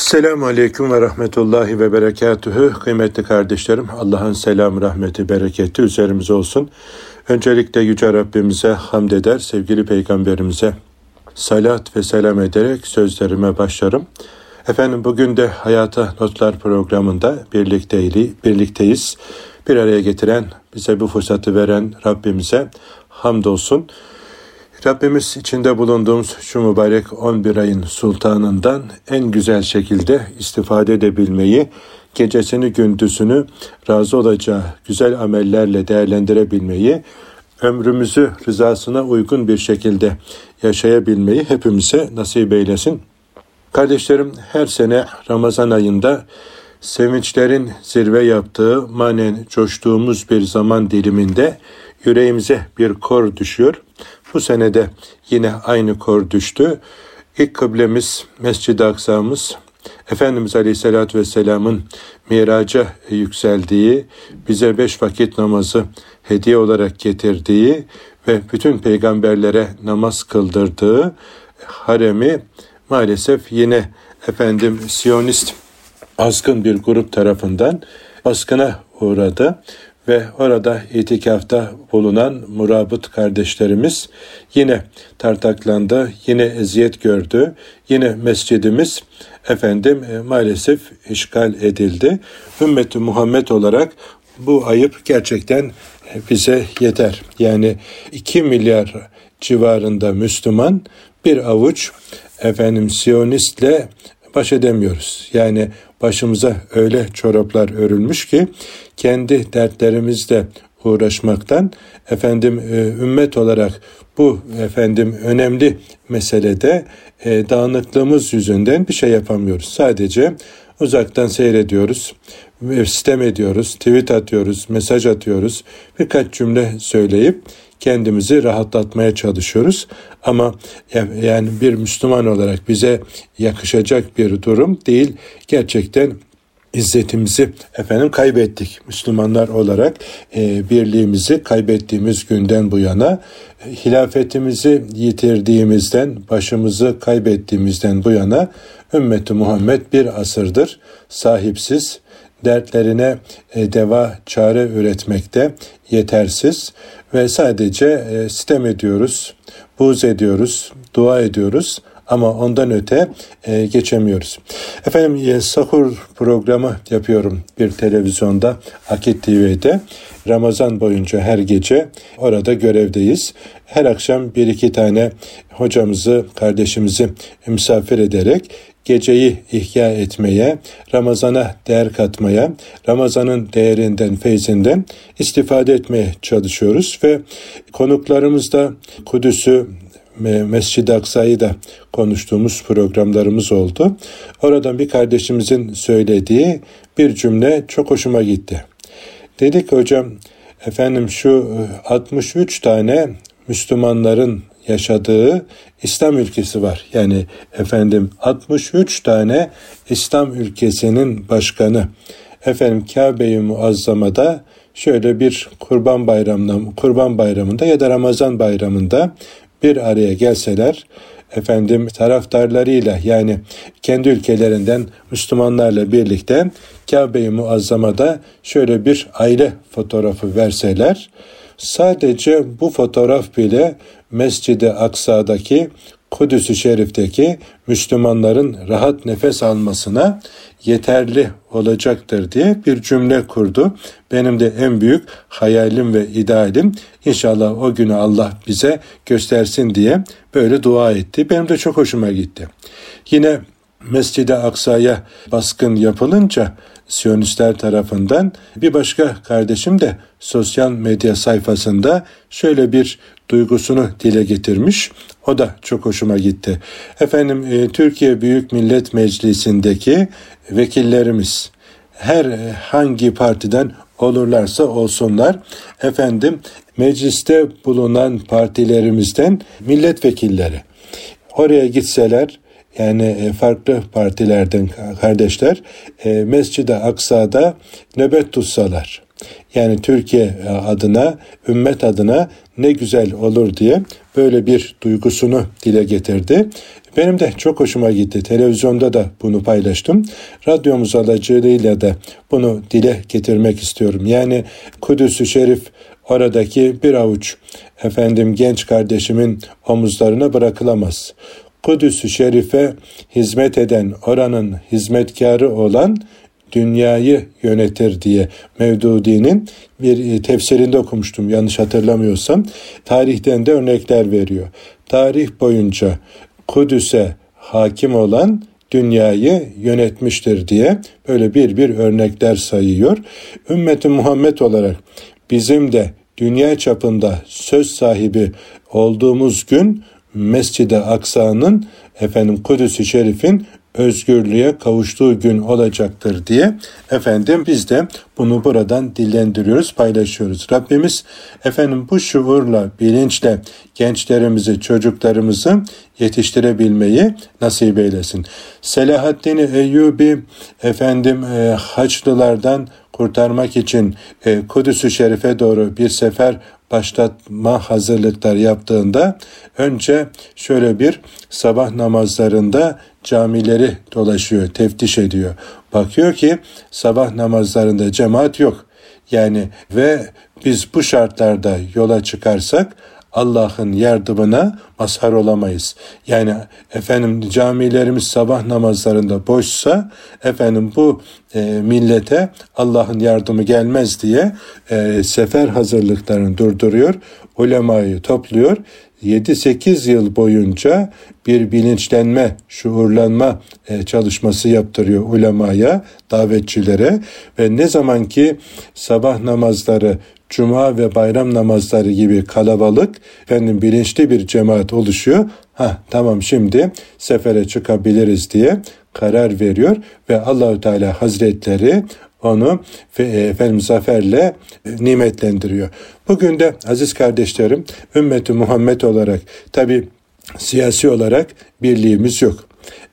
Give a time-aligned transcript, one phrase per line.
[0.00, 2.72] Selamun Aleyküm ve Rahmetullahi ve Berekatühü.
[2.72, 6.70] Kıymetli kardeşlerim, Allah'ın selam, rahmeti, bereketi üzerimize olsun.
[7.28, 10.74] Öncelikle Yüce Rabbimize hamd eder, sevgili Peygamberimize
[11.34, 14.06] salat ve selam ederek sözlerime başlarım.
[14.68, 19.16] Efendim bugün de Hayata Notlar programında birlikteyli, birlikteyiz.
[19.68, 20.44] Bir araya getiren,
[20.74, 22.70] bize bu fırsatı veren Rabbimize
[23.08, 23.86] hamdolsun.
[24.86, 31.68] Rabbimiz içinde bulunduğumuz şu mübarek 11 ayın sultanından en güzel şekilde istifade edebilmeyi,
[32.14, 33.46] gecesini gündüzünü
[33.90, 37.02] razı olacağı güzel amellerle değerlendirebilmeyi,
[37.62, 40.16] ömrümüzü rızasına uygun bir şekilde
[40.62, 43.02] yaşayabilmeyi hepimize nasip eylesin.
[43.72, 46.26] Kardeşlerim her sene Ramazan ayında
[46.80, 51.58] sevinçlerin zirve yaptığı, manen coştuğumuz bir zaman diliminde
[52.04, 53.82] yüreğimize bir kor düşüyor.
[54.34, 54.90] Bu senede
[55.30, 56.80] yine aynı kor düştü.
[57.38, 59.56] İlk kıblemiz Mescid-i Aksa'mız
[60.10, 61.82] Efendimiz Aleyhisselatü Vesselam'ın
[62.30, 64.06] miraca yükseldiği,
[64.48, 65.84] bize beş vakit namazı
[66.22, 67.84] hediye olarak getirdiği
[68.28, 71.14] ve bütün peygamberlere namaz kıldırdığı
[71.66, 72.42] haremi
[72.90, 73.90] maalesef yine
[74.28, 75.54] efendim Siyonist
[76.18, 77.82] azgın bir grup tarafından
[78.24, 79.62] baskına uğradı
[80.08, 84.08] ve orada itikafta bulunan murabıt kardeşlerimiz
[84.54, 84.82] yine
[85.18, 87.54] tartaklandı, yine eziyet gördü,
[87.88, 89.02] yine mescidimiz
[89.48, 92.20] efendim e, maalesef işgal edildi.
[92.60, 93.92] Ümmeti Muhammed olarak
[94.38, 95.72] bu ayıp gerçekten
[96.30, 97.22] bize yeter.
[97.38, 97.76] Yani
[98.12, 98.94] 2 milyar
[99.40, 100.82] civarında Müslüman
[101.24, 101.90] bir avuç
[102.38, 103.88] efendim Siyonistle
[104.34, 105.30] baş edemiyoruz.
[105.32, 105.68] Yani
[106.02, 108.48] başımıza öyle çoraplar örülmüş ki
[109.00, 110.46] kendi dertlerimizle
[110.84, 111.72] uğraşmaktan
[112.10, 113.80] efendim e, ümmet olarak
[114.18, 116.84] bu efendim önemli meselede
[117.24, 119.68] e, dağınıklığımız yüzünden bir şey yapamıyoruz.
[119.68, 120.34] Sadece
[120.80, 122.14] uzaktan seyrediyoruz,
[122.70, 125.64] sistem ediyoruz, tweet atıyoruz, mesaj atıyoruz,
[125.98, 127.42] birkaç cümle söyleyip
[127.80, 129.86] kendimizi rahatlatmaya çalışıyoruz.
[130.22, 130.54] Ama
[131.22, 133.00] yani bir Müslüman olarak bize
[133.38, 135.12] yakışacak bir durum değil.
[135.48, 136.12] Gerçekten
[136.74, 138.80] izzetimizi efendim kaybettik.
[138.86, 139.96] Müslümanlar olarak
[140.36, 143.20] e, birliğimizi kaybettiğimiz günden bu yana
[143.66, 148.48] e, hilafetimizi yitirdiğimizden, başımızı kaybettiğimizden bu yana
[148.94, 152.00] ümmeti Muhammed bir asırdır sahipsiz,
[152.44, 153.18] dertlerine
[153.54, 155.54] e, deva çare üretmekte
[155.90, 156.72] yetersiz
[157.14, 159.34] ve sadece e, sitem ediyoruz,
[159.78, 163.08] buğz ediyoruz, dua ediyoruz ama ondan öte
[163.44, 164.38] e, geçemiyoruz.
[164.86, 168.56] Efendim e, sahur programı yapıyorum bir televizyonda
[168.90, 169.80] Akit TV'de.
[170.28, 171.88] Ramazan boyunca her gece
[172.18, 173.34] orada görevdeyiz.
[173.66, 175.10] Her akşam bir iki tane
[175.50, 177.08] hocamızı, kardeşimizi
[177.46, 178.50] misafir ederek
[178.84, 180.58] geceyi ihya etmeye,
[180.94, 182.52] Ramazana değer katmaya,
[182.88, 184.84] Ramazanın değerinden, feyzinden
[185.18, 187.20] istifade etmeye çalışıyoruz ve
[187.72, 188.72] konuklarımız da
[189.06, 189.66] Kudüs'ü
[190.20, 191.56] Mescid-i Aksa'yı da
[191.92, 193.96] konuştuğumuz programlarımız oldu.
[194.42, 196.60] Oradan bir kardeşimizin söylediği
[196.98, 198.64] bir cümle çok hoşuma gitti.
[199.40, 200.06] Dedik hocam
[200.66, 203.08] efendim şu 63 e, tane
[203.48, 205.46] Müslümanların yaşadığı
[205.82, 206.84] İslam ülkesi var.
[206.92, 207.26] Yani
[207.58, 209.50] efendim 63 tane
[209.90, 211.88] İslam ülkesinin başkanı
[212.46, 214.44] efendim Kabe-i Muazzama'da
[214.74, 219.12] şöyle bir kurban bayramında kurban bayramında ya da Ramazan bayramında
[219.62, 220.84] bir araya gelseler
[221.36, 223.38] efendim taraftarlarıyla yani
[223.82, 226.50] kendi ülkelerinden Müslümanlarla birlikte
[226.90, 231.10] Kabe-i Muazzama'da şöyle bir aile fotoğrafı verseler
[231.56, 233.74] sadece bu fotoğraf bile
[234.10, 235.70] Mescid-i Aksa'daki
[236.10, 240.20] Kudüs-ü Şerif'teki Müslümanların rahat nefes almasına
[240.64, 243.76] yeterli olacaktır diye bir cümle kurdu.
[244.12, 246.72] Benim de en büyük hayalim ve idealim
[247.04, 250.04] inşallah o günü Allah bize göstersin diye
[250.34, 251.30] böyle dua etti.
[251.30, 252.48] Benim de çok hoşuma gitti.
[253.10, 253.40] Yine
[253.90, 256.54] Mescid-i Aksa'ya baskın yapılınca
[256.88, 262.98] Siyonistler tarafından bir başka kardeşim de sosyal medya sayfasında şöyle bir
[263.30, 264.90] duygusunu dile getirmiş.
[265.26, 266.60] O da çok hoşuma gitti.
[267.00, 270.08] Efendim e, Türkiye Büyük Millet Meclisi'ndeki
[270.50, 271.50] vekillerimiz
[271.92, 275.38] her e, hangi partiden olurlarsa olsunlar
[275.82, 276.40] efendim
[276.76, 280.60] mecliste bulunan partilerimizden milletvekilleri
[281.36, 282.38] oraya gitseler
[282.78, 285.62] yani e, farklı partilerden kardeşler
[286.04, 287.54] Mescid-i Aksa'da
[287.96, 289.02] nöbet tutsalar
[289.54, 290.34] yani Türkiye
[290.66, 291.18] adına,
[291.48, 293.82] ümmet adına ne güzel olur diye
[294.16, 296.48] böyle bir duygusunu dile getirdi
[296.96, 298.22] Benim de çok hoşuma gitti.
[298.22, 300.04] Televizyonda da bunu paylaştım.
[300.48, 301.96] Radyomuz aracılığıyla da
[302.30, 304.06] bunu dile getirmek istiyorum.
[304.06, 304.44] Yani
[304.80, 305.62] Kudüs-ü Şerif
[306.08, 307.36] oradaki bir avuç
[307.82, 309.38] efendim genç kardeşimin
[309.68, 311.14] omuzlarına bırakılamaz.
[311.62, 312.74] Kudüs-ü Şerif'e
[313.16, 315.96] hizmet eden, oranın hizmetkarı olan
[316.52, 319.48] dünyayı yönetir diye Mevdudi'nin
[319.82, 322.44] bir e, tefsirinde okumuştum yanlış hatırlamıyorsam.
[322.84, 324.46] Tarihten de örnekler veriyor.
[324.86, 325.98] Tarih boyunca
[326.48, 332.98] Kudüs'e hakim olan dünyayı yönetmiştir diye böyle bir bir örnekler sayıyor.
[333.50, 334.76] Ümmeti Muhammed olarak
[335.30, 338.32] bizim de dünya çapında söz sahibi
[338.72, 339.82] olduğumuz gün
[340.14, 341.66] Mescid-i Aksa'nın
[342.00, 346.54] efendim Kudüs-i Şerif'in özgürlüğe kavuştuğu gün olacaktır diye
[346.90, 347.88] efendim biz de
[348.18, 350.46] bunu buradan dillendiriyoruz, paylaşıyoruz.
[350.52, 351.04] Rabbimiz
[351.44, 353.38] efendim bu şuurla, bilinçle
[353.74, 355.62] gençlerimizi, çocuklarımızı
[355.98, 358.26] yetiştirebilmeyi nasip eylesin.
[358.62, 360.22] Selahaddin Eyyubi
[360.62, 363.94] efendim e, Haçlılardan kurtarmak için
[364.26, 366.36] e, Kudüs-ü Şerif'e doğru bir sefer
[366.70, 369.18] başlatma hazırlıklar yaptığında
[369.58, 371.00] önce şöyle bir
[371.30, 375.34] sabah namazlarında camileri dolaşıyor, teftiş ediyor.
[375.72, 376.38] Bakıyor ki
[376.70, 378.66] sabah namazlarında cemaat yok.
[379.10, 380.10] Yani ve
[380.44, 382.76] biz bu şartlarda yola çıkarsak
[383.12, 385.76] Allah'ın yardımına mazhar olamayız.
[386.06, 386.34] Yani
[386.74, 389.90] efendim camilerimiz sabah namazlarında boşsa
[390.24, 391.02] efendim bu
[391.34, 394.32] e, millete Allah'ın yardımı gelmez diye
[394.70, 396.94] e, sefer hazırlıklarını durduruyor.
[397.36, 398.56] Ulemayı topluyor
[399.04, 400.92] 7-8 yıl boyunca
[401.26, 407.00] bir bilinçlenme, şuurlanma e, çalışması yaptırıyor ulemaya, davetçilere
[407.38, 408.36] ve ne zaman ki
[408.74, 409.98] sabah namazları
[410.28, 415.30] cuma ve bayram namazları gibi kalabalık efendim bilinçli bir cemaat oluşuyor.
[415.52, 418.60] Ha tamam şimdi sefere çıkabiliriz diye
[418.92, 419.76] karar veriyor
[420.10, 421.84] ve Allahü Teala Hazretleri
[422.22, 422.62] onu
[422.98, 425.68] e, efendim zaferle e, nimetlendiriyor.
[426.08, 427.64] Bugün de aziz kardeşlerim
[427.94, 429.20] ümmeti Muhammed olarak
[429.52, 429.88] tabi
[430.38, 431.26] siyasi olarak
[431.62, 432.48] birliğimiz yok.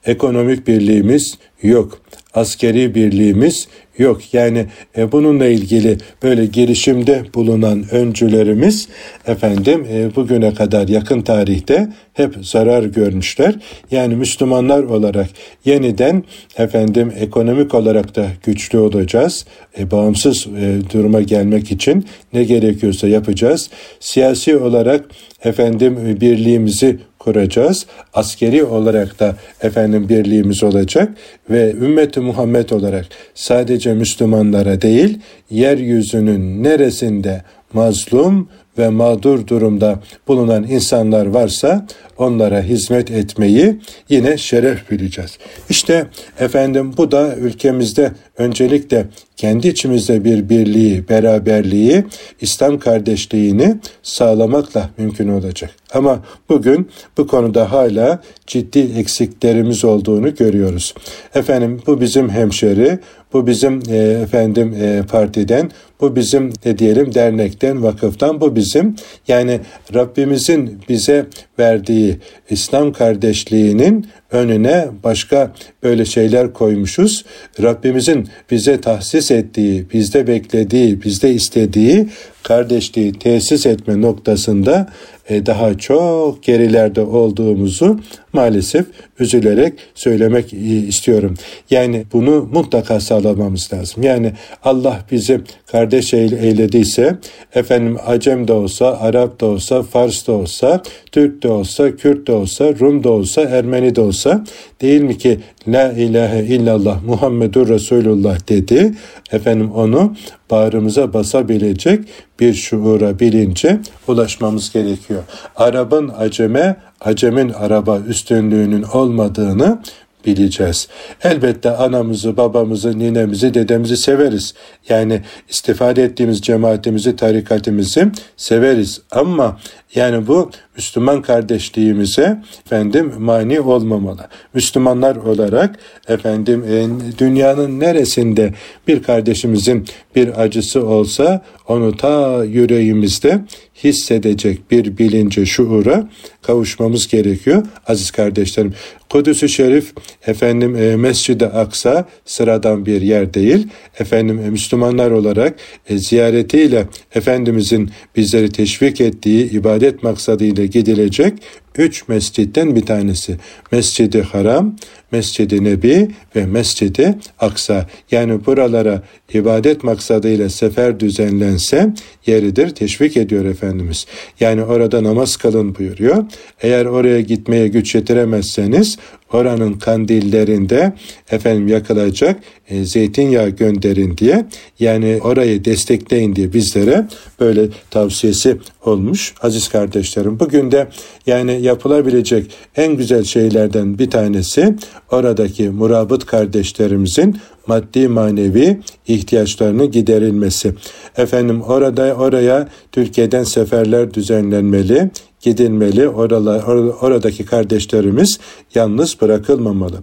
[0.05, 2.01] Ekonomik birliğimiz yok.
[2.33, 4.33] Askeri birliğimiz yok.
[4.33, 4.65] Yani
[4.97, 8.87] e, bununla ilgili böyle girişimde bulunan öncülerimiz
[9.27, 13.55] efendim e, bugüne kadar yakın tarihte hep zarar görmüşler.
[13.91, 15.27] Yani Müslümanlar olarak
[15.65, 16.23] yeniden
[16.57, 19.45] efendim ekonomik olarak da güçlü olacağız.
[19.79, 23.69] E, bağımsız e, duruma gelmek için ne gerekiyorsa yapacağız.
[23.99, 25.05] Siyasi olarak
[25.43, 27.85] efendim birliğimizi kuracağız.
[28.13, 31.09] Askeri olarak da efendim birliğimiz olacak
[31.49, 35.19] ve ümmeti Muhammed olarak sadece Müslümanlara değil
[35.49, 37.41] yeryüzünün neresinde
[37.73, 41.87] mazlum ve mağdur durumda bulunan insanlar varsa
[42.17, 45.37] onlara hizmet etmeyi yine şeref bileceğiz.
[45.69, 46.07] İşte
[46.39, 49.05] efendim bu da ülkemizde öncelikle
[49.37, 52.03] kendi içimizde bir birliği, beraberliği,
[52.41, 55.71] İslam kardeşliğini sağlamakla mümkün olacak.
[55.93, 56.19] Ama
[56.49, 60.93] bugün bu konuda hala ciddi eksiklerimiz olduğunu görüyoruz.
[61.35, 62.99] Efendim bu bizim hemşeri,
[63.33, 68.95] bu bizim e, efendim e, partiden, bu bizim ne diyelim dernekten, vakıftan, bu bizim
[69.27, 69.59] yani
[69.93, 71.25] Rabbimizin bize
[71.59, 72.17] verdiği
[72.49, 75.51] İslam kardeşliğinin önüne başka
[75.83, 77.25] böyle şeyler koymuşuz.
[77.61, 82.07] Rabbimizin bize tahsis ettiği, bizde beklediği, bizde istediği
[82.47, 84.87] kardeşliği tesis etme noktasında
[85.29, 87.99] e, daha çok gerilerde olduğumuzu
[88.33, 88.85] maalesef
[89.19, 90.53] üzülerek söylemek
[90.87, 91.33] istiyorum.
[91.69, 94.03] Yani bunu mutlaka sağlamamız lazım.
[94.03, 94.31] Yani
[94.63, 97.17] Allah bizi kardeş eylediyse
[97.55, 102.31] efendim Acem de olsa, Arap da olsa, Fars da olsa, Türk de olsa, Kürt de
[102.31, 104.43] olsa, Rum da olsa, Ermeni de olsa
[104.81, 108.93] değil mi ki La ilahe illallah Muhammedur Resulullah dedi.
[109.31, 110.15] Efendim onu
[110.51, 112.05] bağrımıza basabilecek
[112.39, 115.23] bir şuura, bilince ulaşmamız gerekiyor.
[115.55, 119.79] Arap'ın aceme, acemin araba üstünlüğünün olmadığını
[120.25, 120.87] bileceğiz.
[121.23, 124.53] Elbette anamızı, babamızı, ninemizi, dedemizi severiz.
[124.89, 129.01] Yani istifade ettiğimiz cemaatimizi, tarikatimizi severiz.
[129.11, 129.59] Ama
[129.95, 134.27] yani bu Müslüman kardeşliğimize efendim mani olmamalı.
[134.53, 138.53] Müslümanlar olarak efendim e, dünyanın neresinde
[138.87, 143.41] bir kardeşimizin bir acısı olsa onu ta yüreğimizde
[143.83, 146.09] hissedecek bir bilince, şuura
[146.41, 148.73] kavuşmamız gerekiyor aziz kardeşlerim.
[149.09, 149.93] Kudüs-ü Şerif
[150.27, 153.67] efendim e, Mescid-i Aksa sıradan bir yer değil.
[153.99, 155.55] Efendim e, Müslümanlar olarak
[155.89, 161.33] e, ziyaretiyle Efendimizin bizleri teşvik ettiği ibadet maksadıyla gidilecek
[161.77, 163.37] üç mescitten bir tanesi.
[163.71, 164.75] Mescidi Haram,
[165.11, 167.87] Mescidi Nebi ve Mescidi Aksa.
[168.11, 171.93] Yani buralara ibadet maksadıyla sefer düzenlense
[172.25, 172.69] yeridir.
[172.69, 174.05] Teşvik ediyor Efendimiz.
[174.39, 176.25] Yani orada namaz kılın buyuruyor.
[176.61, 178.97] Eğer oraya gitmeye güç yetiremezseniz
[179.33, 180.93] oranın kandillerinde
[181.31, 184.45] efendim yakılacak e, zeytinyağı gönderin diye
[184.79, 187.07] yani orayı destekleyin diye bizlere
[187.39, 190.39] böyle tavsiyesi olmuş aziz kardeşlerim.
[190.39, 190.87] Bugün de
[191.25, 194.75] yani yapılabilecek en güzel şeylerden bir tanesi
[195.11, 200.73] oradaki murabıt kardeşlerimizin maddi manevi ihtiyaçlarını giderilmesi.
[201.17, 206.09] Efendim orada oraya Türkiye'den seferler düzenlenmeli, gidilmeli.
[206.09, 206.63] Oralar,
[207.01, 208.39] oradaki kardeşlerimiz
[208.75, 209.97] yalnız bırakılmamalı.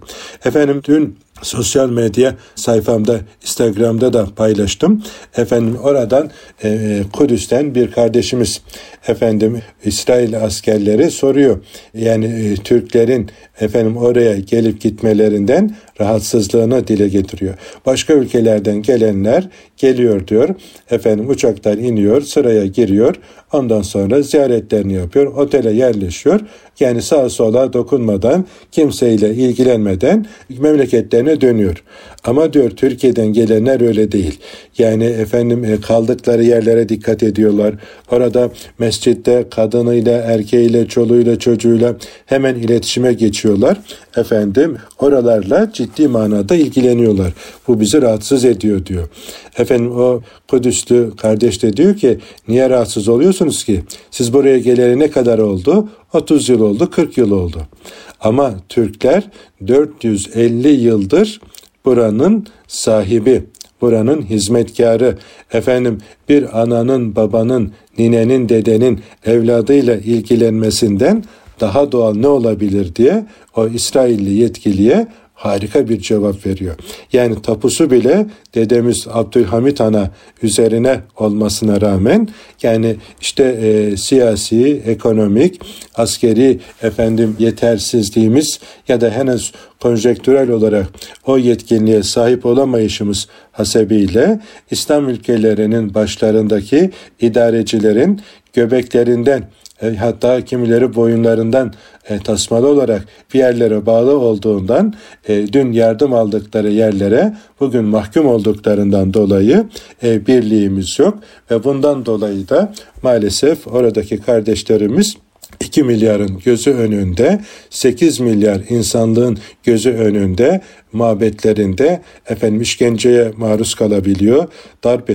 [0.45, 5.03] Efendim dün sosyal medya sayfamda Instagram'da da paylaştım.
[5.37, 6.31] Efendim oradan
[6.63, 8.61] e, Kudüs'ten bir kardeşimiz
[9.07, 11.59] efendim İsrail askerleri soruyor.
[11.93, 13.29] Yani e, Türklerin
[13.59, 17.53] efendim oraya gelip gitmelerinden rahatsızlığını dile getiriyor.
[17.85, 20.49] Başka ülkelerden gelenler geliyor diyor.
[20.91, 23.15] Efendim uçaktan iniyor, sıraya giriyor.
[23.53, 26.39] Ondan sonra ziyaretlerini yapıyor, otele yerleşiyor.
[26.79, 30.25] Yani sağa sola dokunmadan, kimseyle ilgilenmeden
[30.59, 31.83] memleketlerine dönüyor.
[32.23, 34.39] Ama diyor Türkiye'den gelenler öyle değil.
[34.77, 37.73] Yani efendim e, kaldıkları yerlere dikkat ediyorlar.
[38.11, 38.49] Orada
[38.79, 43.77] mescitte kadınıyla, erkeğiyle, çoluğuyla, çocuğuyla hemen iletişime geçiyorlar.
[44.15, 47.33] Efendim oralarla ciddi manada ilgileniyorlar.
[47.67, 49.07] Bu bizi rahatsız ediyor diyor.
[49.57, 53.83] Efendim o Kudüslü kardeş de diyor ki niye rahatsız oluyorsunuz ki?
[54.11, 55.89] Siz buraya geleli ne kadar oldu?
[56.13, 57.61] 30 yıl oldu, 40 yıl oldu.
[58.21, 59.23] Ama Türkler
[59.67, 61.41] 450 yıldır
[61.85, 63.43] buranın sahibi,
[63.81, 65.17] buranın hizmetkarı,
[65.53, 65.97] efendim
[66.29, 71.23] bir ananın, babanın, ninenin, dedenin evladıyla ilgilenmesinden
[71.59, 76.75] daha doğal ne olabilir diye o İsrailli yetkiliye harika bir cevap veriyor.
[77.13, 80.09] Yani tapusu bile dedemiz Abdülhamit Han'a
[80.43, 82.27] üzerine olmasına rağmen
[82.63, 85.61] yani işte e, siyasi, ekonomik,
[85.95, 90.87] askeri efendim yetersizliğimiz ya da henüz konjektürel olarak
[91.25, 94.39] o yetkinliğe sahip olamayışımız hasebiyle
[94.71, 98.21] İslam ülkelerinin başlarındaki idarecilerin
[98.53, 99.43] göbeklerinden
[99.81, 101.73] e, hatta kimileri boyunlarından
[102.09, 104.93] e, tasmalı olarak bir yerlere bağlı olduğundan
[105.27, 109.65] e, dün yardım aldıkları yerlere bugün mahkum olduklarından dolayı
[110.03, 111.19] e, birliğimiz yok.
[111.51, 115.15] Ve bundan dolayı da maalesef oradaki kardeşlerimiz
[115.59, 124.47] 2 milyarın gözü önünde, 8 milyar insanlığın gözü önünde, mabetlerinde efendim işkenceye maruz kalabiliyor,
[124.83, 125.09] darp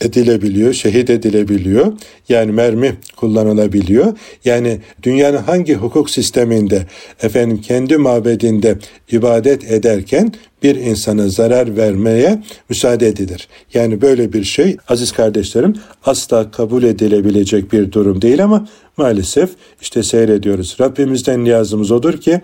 [0.00, 1.92] edilebiliyor, şehit edilebiliyor.
[2.28, 4.18] Yani mermi kullanılabiliyor.
[4.44, 6.86] Yani dünyanın hangi hukuk sisteminde
[7.22, 8.78] efendim kendi mabedinde
[9.12, 13.48] ibadet ederken bir insana zarar vermeye müsaade edilir.
[13.74, 20.02] Yani böyle bir şey aziz kardeşlerim asla kabul edilebilecek bir durum değil ama maalesef işte
[20.02, 20.76] seyrediyoruz.
[20.80, 22.40] Rabbimizden niyazımız odur ki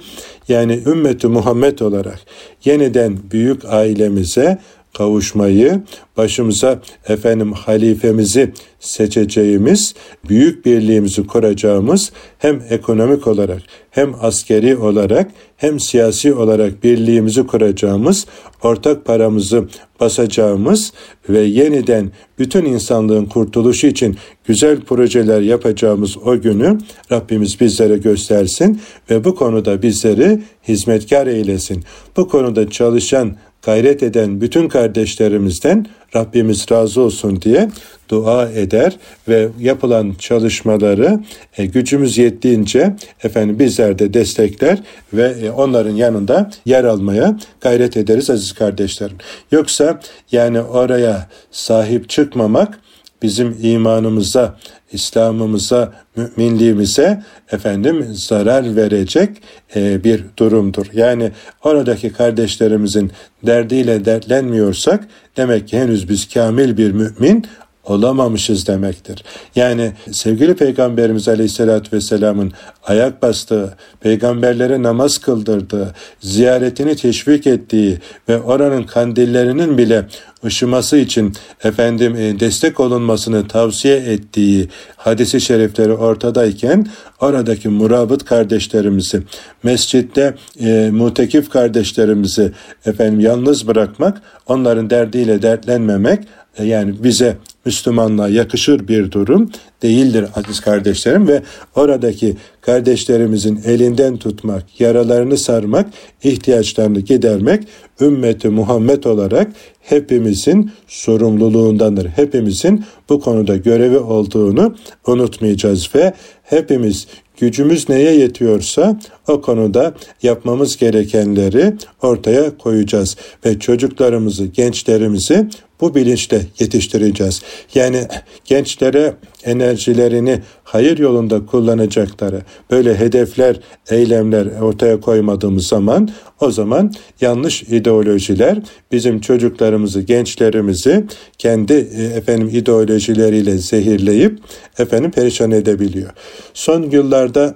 [0.48, 2.20] yani ümmeti Muhammed olarak
[2.64, 4.58] yeniden büyük ailemize
[4.94, 5.82] kavuşmayı,
[6.16, 9.94] başımıza efendim halifemizi seçeceğimiz,
[10.28, 18.26] büyük birliğimizi kuracağımız hem ekonomik olarak hem askeri olarak hem siyasi olarak birliğimizi kuracağımız,
[18.62, 19.68] ortak paramızı
[20.00, 20.92] basacağımız
[21.28, 26.78] ve yeniden bütün insanlığın kurtuluşu için güzel projeler yapacağımız o günü
[27.12, 28.80] Rabbimiz bizlere göstersin
[29.10, 31.84] ve bu konuda bizleri hizmetkar eylesin.
[32.16, 37.68] Bu konuda çalışan gayret eden bütün kardeşlerimizden Rabbimiz razı olsun diye
[38.08, 38.96] dua eder
[39.28, 41.20] ve yapılan çalışmaları
[41.58, 44.78] e, gücümüz yettiğince efendim bizler de destekler
[45.12, 49.16] ve e, onların yanında yer almaya gayret ederiz aziz kardeşlerim.
[49.52, 50.00] Yoksa
[50.32, 52.78] yani oraya sahip çıkmamak
[53.22, 54.58] bizim imanımıza,
[54.92, 59.42] İslam'ımıza, müminliğimize efendim zarar verecek
[59.76, 60.86] e, bir durumdur.
[60.92, 61.32] Yani
[61.64, 63.12] oradaki kardeşlerimizin
[63.46, 67.46] derdiyle dertlenmiyorsak demek ki henüz biz kamil bir mümin
[67.84, 69.24] olamamışız demektir.
[69.56, 72.52] Yani sevgili Peygamberimiz Aleyhisselatü Vesselam'ın
[72.84, 77.98] ayak bastığı, peygamberlere namaz kıldırdığı, ziyaretini teşvik ettiği
[78.28, 80.06] ve oranın kandillerinin bile
[80.44, 81.32] ışıması için
[81.64, 86.86] efendim e, destek olunmasını tavsiye ettiği hadisi şerifleri ortadayken
[87.20, 89.22] oradaki murabıt kardeşlerimizi,
[89.62, 92.52] mescitte e, mutekif kardeşlerimizi
[92.86, 96.24] efendim yalnız bırakmak, onların derdiyle dertlenmemek
[96.58, 99.50] e, yani bize Müslümanlığa yakışır bir durum
[99.82, 101.42] değildir aziz kardeşlerim ve
[101.76, 105.86] oradaki kardeşlerimizin elinden tutmak, yaralarını sarmak,
[106.24, 107.62] ihtiyaçlarını gidermek
[108.00, 112.06] ümmeti Muhammed olarak hepimizin sorumluluğundandır.
[112.06, 114.74] Hepimizin bu konuda görevi olduğunu
[115.06, 125.48] unutmayacağız ve hepimiz gücümüz neye yetiyorsa o konuda yapmamız gerekenleri ortaya koyacağız ve çocuklarımızı, gençlerimizi
[125.82, 127.42] bu bilinçle yetiştireceğiz.
[127.74, 128.06] Yani
[128.44, 129.14] gençlere
[129.44, 133.60] enerjilerini hayır yolunda kullanacakları böyle hedefler,
[133.90, 136.08] eylemler ortaya koymadığımız zaman
[136.40, 138.58] o zaman yanlış ideolojiler
[138.92, 141.04] bizim çocuklarımızı, gençlerimizi
[141.38, 144.38] kendi e, efendim ideolojileriyle zehirleyip
[144.78, 146.10] efendim perişan edebiliyor.
[146.54, 147.54] Son yıllarda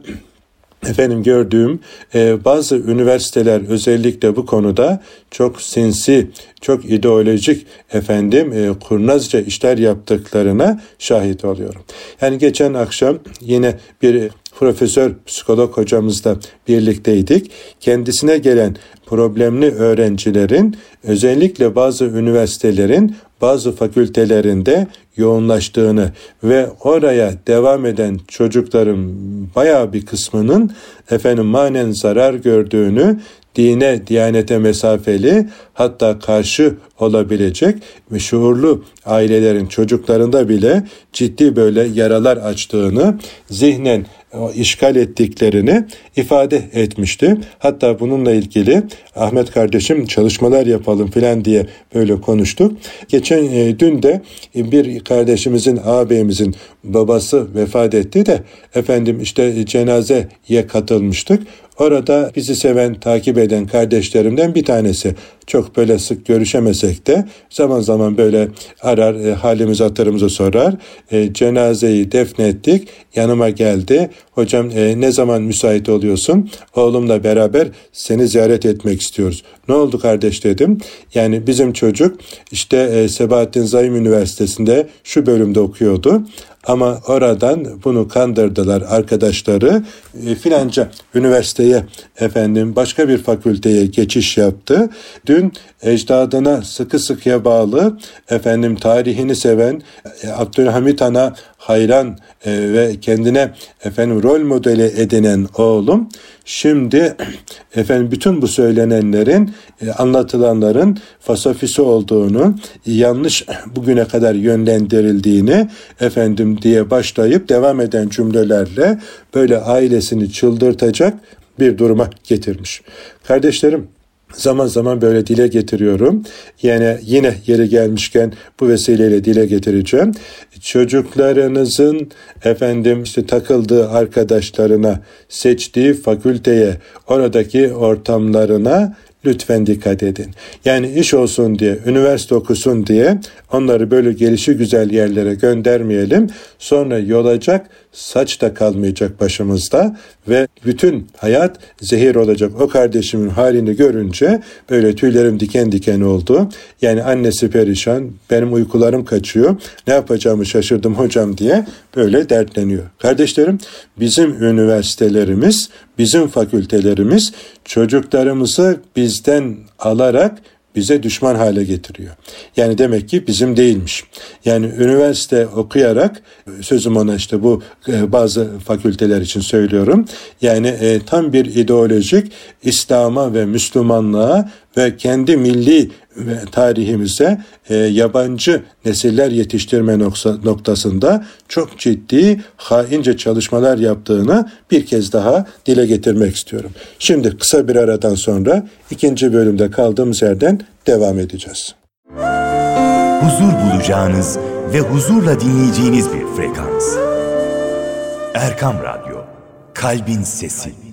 [0.89, 1.81] efendim gördüğüm
[2.15, 10.81] e, bazı üniversiteler özellikle bu konuda çok sinsi, çok ideolojik efendim e, kurnazca işler yaptıklarına
[10.99, 11.83] şahit oluyorum.
[12.21, 16.37] Yani geçen akşam yine bir profesör psikolog hocamızla
[16.69, 17.51] birlikteydik.
[17.81, 24.87] Kendisine gelen problemli öğrencilerin özellikle bazı üniversitelerin bazı fakültelerinde
[25.17, 26.13] yoğunlaştığını
[26.45, 29.13] ve oraya devam eden çocukların
[29.57, 30.71] baya bir kısmının
[31.11, 33.21] efendim manen zarar gördüğünü
[33.57, 37.77] dine, diyanete mesafeli hatta karşı olabilecek
[38.13, 40.83] ve şuurlu ailelerin çocuklarında bile
[41.13, 43.19] ciddi böyle yaralar açtığını,
[43.51, 44.07] zihnen
[44.55, 45.85] işgal ettiklerini
[46.17, 47.37] ifade etmişti.
[47.59, 48.83] Hatta bununla ilgili
[49.17, 52.73] Ahmet kardeşim çalışmalar yapalım filan diye böyle konuştuk.
[53.09, 54.23] Geçen e, dün de
[54.55, 56.55] bir kardeşimizin ağabeyimizin
[56.85, 58.43] babası vefat etti de
[58.75, 61.43] efendim işte cenazeye katılmıştık.
[61.79, 65.15] Orada bizi seven, takip eden kardeşlerimden bir tanesi.
[65.47, 68.49] Çok böyle sık görüşemesek de zaman zaman böyle
[68.83, 70.75] arar, e, halimizi hatırımızı sorar.
[71.11, 74.11] E, cenazeyi defnettik, yanıma geldi.
[74.33, 76.51] Hocam e, ne zaman müsait oluyorsun?
[76.75, 79.43] Oğlumla beraber seni ziyaret etmek istiyoruz.
[79.69, 80.79] Ne oldu kardeş dedim.
[81.15, 82.21] Yani bizim çocuk
[82.51, 86.23] işte e, Sebahattin Zaim Üniversitesi'nde şu bölümde okuyordu.
[86.67, 89.83] Ama oradan bunu kandırdılar arkadaşları.
[90.27, 91.85] E, filanca üniversiteye
[92.21, 94.91] efendim başka bir fakülteye geçiş yaptı.
[95.27, 95.53] Dün
[95.83, 97.99] ecdadına sıkı sıkıya bağlı
[98.31, 99.83] efendim tarihini seven
[100.23, 101.35] e, Abdülhamit Han'a
[101.67, 103.51] hayran e, ve kendine
[103.85, 106.09] efendim rol modeli edinen oğlum
[106.45, 107.17] şimdi
[107.77, 109.51] efendim bütün bu söylenenlerin
[109.83, 112.55] e, anlatılanların fasafisi olduğunu
[112.87, 115.69] yanlış bugüne kadar yönlendirildiğini
[116.01, 118.99] efendim diye başlayıp devam eden cümlelerle
[119.35, 121.15] böyle ailesini çıldırtacak
[121.59, 122.83] bir duruma getirmiş.
[123.25, 123.89] Kardeşlerim
[124.37, 126.23] zaman zaman böyle dile getiriyorum.
[126.63, 130.13] Yani yine yeri gelmişken bu vesileyle dile getireceğim.
[130.61, 132.11] Çocuklarınızın
[132.45, 136.77] efendim işte takıldığı arkadaşlarına, seçtiği fakülteye,
[137.09, 138.97] oradaki ortamlarına
[139.27, 140.31] lütfen dikkat edin.
[140.65, 143.19] Yani iş olsun diye, üniversite okusun diye
[143.53, 146.27] onları böyle gelişi güzel yerlere göndermeyelim.
[146.59, 149.97] Sonra yolacak saç da kalmayacak başımızda
[150.29, 152.61] ve bütün hayat zehir olacak.
[152.61, 156.49] O kardeşimin halini görünce böyle tüylerim diken diken oldu.
[156.83, 159.57] Yani annesi perişan, benim uykularım kaçıyor.
[159.87, 162.83] Ne yapacağımı şaşırdım hocam diye böyle dertleniyor.
[162.99, 163.59] Kardeşlerim
[164.01, 167.33] bizim üniversitelerimiz, bizim fakültelerimiz
[167.65, 170.39] çocuklarımızı bizden alarak
[170.77, 172.15] bize düşman hale getiriyor.
[172.57, 174.05] Yani demek ki bizim değilmiş.
[174.45, 176.23] Yani üniversite okuyarak
[176.61, 180.05] sözüm ona işte bu e, bazı fakülteler için söylüyorum.
[180.43, 188.63] Yani e, tam bir ideolojik İslam'a ve Müslümanlığa ve kendi milli ve tarihimize e, yabancı
[188.85, 189.99] nesiller yetiştirme
[190.45, 196.71] noktasında çok ciddi haince çalışmalar yaptığını bir kez daha dile getirmek istiyorum.
[196.99, 201.75] Şimdi kısa bir aradan sonra ikinci bölümde kaldığımız yerden devam edeceğiz.
[203.21, 204.39] Huzur bulacağınız
[204.73, 206.97] ve huzurla dinleyeceğiniz bir frekans.
[208.35, 209.25] Erkam Radyo,
[209.75, 210.86] Kalbin Sesi.